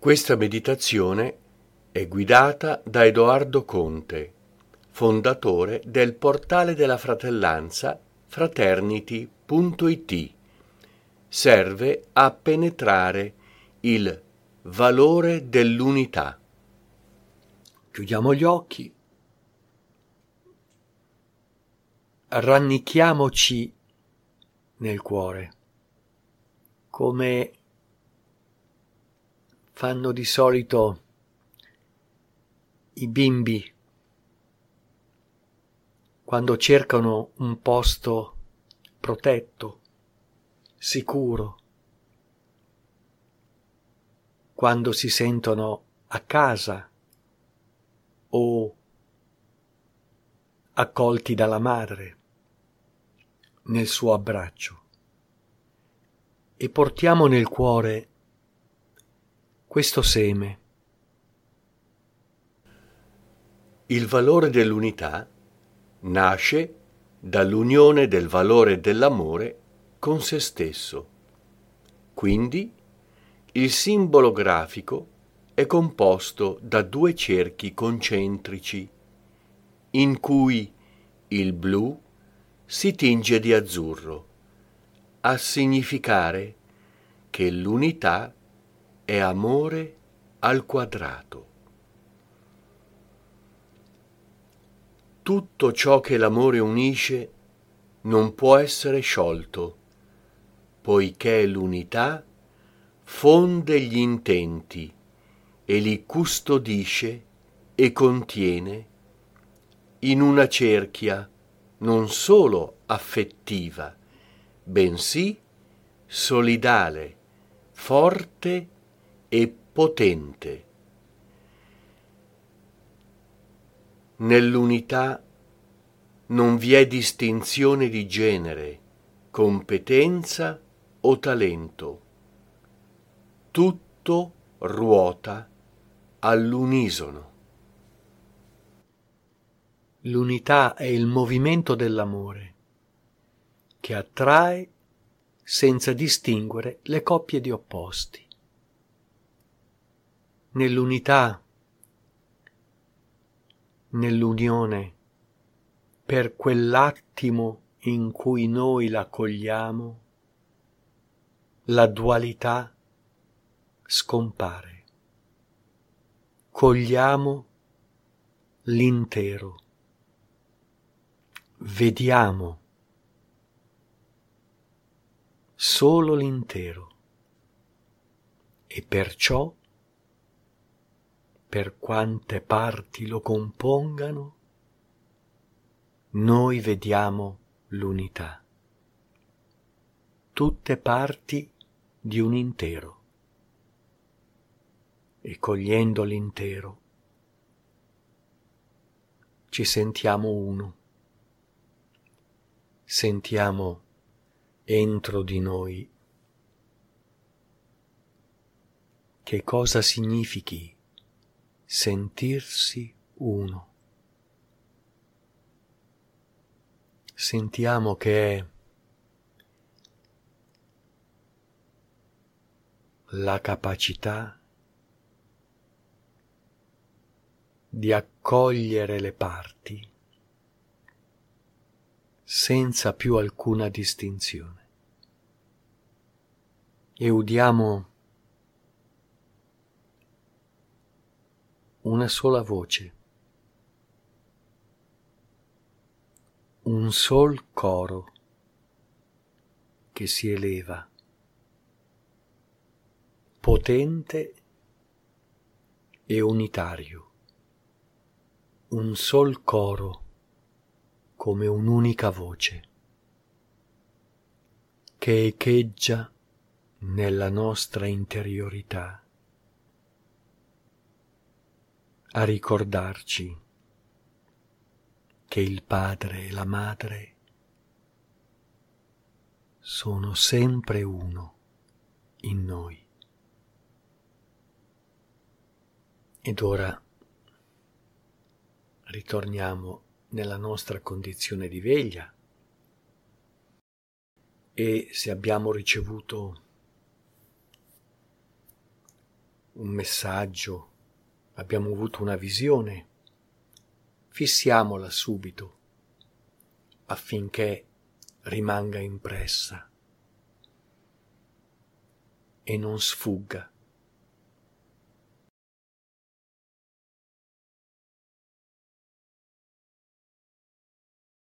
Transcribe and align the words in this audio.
Questa 0.00 0.36
meditazione 0.36 1.38
è 1.90 2.06
guidata 2.06 2.80
da 2.84 3.04
Edoardo 3.04 3.64
Conte, 3.64 4.32
fondatore 4.90 5.82
del 5.84 6.14
portale 6.14 6.76
della 6.76 6.96
fratellanza 6.96 7.98
fraternity.it. 8.26 10.34
Serve 11.26 12.04
a 12.12 12.30
penetrare 12.30 13.34
il 13.80 14.22
valore 14.62 15.48
dell'unità. 15.48 16.38
Chiudiamo 17.90 18.34
gli 18.34 18.44
occhi, 18.44 18.94
rannicchiamoci 22.28 23.74
nel 24.76 25.02
cuore, 25.02 25.52
come 26.88 27.50
fanno 29.78 30.10
di 30.10 30.24
solito 30.24 31.02
i 32.94 33.06
bimbi 33.06 33.74
quando 36.24 36.56
cercano 36.56 37.30
un 37.36 37.62
posto 37.62 38.36
protetto, 38.98 39.80
sicuro, 40.76 41.58
quando 44.52 44.90
si 44.90 45.08
sentono 45.08 45.84
a 46.08 46.20
casa 46.22 46.90
o 48.30 48.76
accolti 50.72 51.34
dalla 51.36 51.60
madre 51.60 52.18
nel 53.66 53.86
suo 53.86 54.12
abbraccio. 54.12 54.82
E 56.56 56.68
portiamo 56.68 57.26
nel 57.26 57.46
cuore 57.46 58.08
questo 59.68 60.00
seme. 60.00 60.58
Il 63.88 64.06
valore 64.06 64.48
dell'unità 64.48 65.28
nasce 66.00 66.74
dall'unione 67.20 68.08
del 68.08 68.28
valore 68.28 68.80
dell'amore 68.80 69.58
con 69.98 70.22
se 70.22 70.40
stesso. 70.40 71.08
Quindi 72.14 72.72
il 73.52 73.70
simbolo 73.70 74.32
grafico 74.32 75.06
è 75.52 75.66
composto 75.66 76.58
da 76.62 76.80
due 76.80 77.14
cerchi 77.14 77.74
concentrici 77.74 78.88
in 79.90 80.18
cui 80.18 80.72
il 81.28 81.52
blu 81.52 82.00
si 82.64 82.94
tinge 82.94 83.38
di 83.38 83.52
azzurro 83.52 84.26
a 85.20 85.36
significare 85.36 86.54
che 87.28 87.50
l'unità 87.50 88.32
è 89.08 89.16
amore 89.16 89.96
al 90.40 90.66
quadrato. 90.66 91.46
Tutto 95.22 95.72
ciò 95.72 96.00
che 96.00 96.18
l'amore 96.18 96.58
unisce 96.58 97.32
non 98.02 98.34
può 98.34 98.58
essere 98.58 99.00
sciolto, 99.00 99.76
poiché 100.82 101.46
l'unità 101.46 102.22
fonde 103.04 103.80
gli 103.80 103.96
intenti 103.96 104.92
e 105.64 105.78
li 105.78 106.04
custodisce 106.04 107.24
e 107.74 107.92
contiene 107.92 108.86
in 110.00 110.20
una 110.20 110.46
cerchia 110.48 111.26
non 111.78 112.10
solo 112.10 112.80
affettiva, 112.84 113.96
bensì 114.64 115.40
solidale, 116.04 117.16
forte 117.70 118.76
e 119.28 119.54
potente. 119.72 120.64
Nell'unità 124.16 125.22
non 126.26 126.56
vi 126.56 126.74
è 126.74 126.86
distinzione 126.86 127.88
di 127.88 128.06
genere, 128.06 128.80
competenza 129.30 130.60
o 131.00 131.18
talento. 131.18 132.02
Tutto 133.50 134.32
ruota 134.58 135.48
all'unisono. 136.20 137.26
L'unità 140.02 140.74
è 140.74 140.84
il 140.84 141.06
movimento 141.06 141.74
dell'amore 141.74 142.54
che 143.80 143.94
attrae 143.94 144.70
senza 145.42 145.92
distinguere 145.92 146.80
le 146.82 147.02
coppie 147.02 147.40
di 147.40 147.50
opposti 147.50 148.27
nell'unità, 150.58 151.40
nell'unione, 153.90 154.94
per 156.04 156.34
quell'attimo 156.34 157.60
in 157.82 158.10
cui 158.10 158.48
noi 158.48 158.88
la 158.88 159.06
cogliamo, 159.06 160.00
la 161.66 161.86
dualità 161.86 162.74
scompare. 163.86 164.84
Cogliamo 166.50 167.46
l'intero. 168.62 169.62
Vediamo 171.58 172.60
solo 175.54 176.14
l'intero 176.16 176.96
e 178.66 178.82
perciò 178.82 179.54
per 181.48 181.78
quante 181.78 182.42
parti 182.42 183.06
lo 183.06 183.22
compongano, 183.22 184.36
noi 186.10 186.60
vediamo 186.60 187.38
l'unità, 187.68 188.42
tutte 190.34 190.76
parti 190.76 191.50
di 191.98 192.20
un 192.20 192.34
intero. 192.34 192.96
E 195.22 195.38
cogliendo 195.38 196.04
l'intero 196.04 196.80
ci 199.48 199.64
sentiamo 199.64 200.30
uno, 200.30 200.76
sentiamo 202.84 203.80
entro 204.64 205.22
di 205.22 205.40
noi 205.40 205.90
che 209.22 209.44
cosa 209.44 209.82
significhi 209.82 210.76
sentirsi 211.70 212.94
uno. 213.16 213.68
Sentiamo 217.12 217.94
che 217.96 218.36
è 218.38 218.46
la 223.10 223.38
capacità 223.42 224.40
di 227.68 227.92
accogliere 227.92 228.98
le 228.98 229.12
parti 229.12 229.90
senza 232.24 232.94
più 232.94 233.16
alcuna 233.16 233.68
distinzione. 233.68 234.66
E 236.94 237.10
udiamo 237.10 237.88
una 241.82 242.08
sola 242.08 242.42
voce, 242.42 242.92
un 246.62 246.92
sol 246.92 247.52
coro 247.52 248.12
che 249.92 250.06
si 250.08 250.30
eleva, 250.30 250.86
potente 253.40 254.34
e 256.04 256.20
unitario, 256.20 257.10
un 258.68 258.96
sol 258.96 259.42
coro 259.44 260.02
come 261.14 261.46
un'unica 261.46 262.10
voce 262.10 262.62
che 264.98 265.26
echeggia 265.26 266.10
nella 266.80 267.30
nostra 267.30 267.86
interiorità 267.86 269.02
a 272.18 272.24
ricordarci 272.24 273.40
che 275.28 275.40
il 275.40 275.62
padre 275.62 276.26
e 276.26 276.32
la 276.32 276.44
madre 276.44 277.14
sono 279.60 280.14
sempre 280.14 280.82
uno 280.82 281.36
in 282.22 282.44
noi. 282.44 282.84
Ed 286.20 286.40
ora 286.40 286.82
ritorniamo 288.82 289.82
nella 290.08 290.38
nostra 290.38 290.80
condizione 290.80 291.46
di 291.46 291.60
veglia 291.60 292.12
e 294.54 294.88
se 294.90 295.10
abbiamo 295.12 295.52
ricevuto 295.52 296.42
un 299.52 299.68
messaggio, 299.68 300.77
abbiamo 301.38 301.70
avuto 301.70 302.02
una 302.02 302.16
visione, 302.16 302.86
fissiamola 304.08 304.90
subito 304.90 305.56
affinché 306.86 307.66
rimanga 308.22 308.78
impressa 308.78 309.70
e 312.42 312.56
non 312.56 312.80
sfugga 312.80 313.50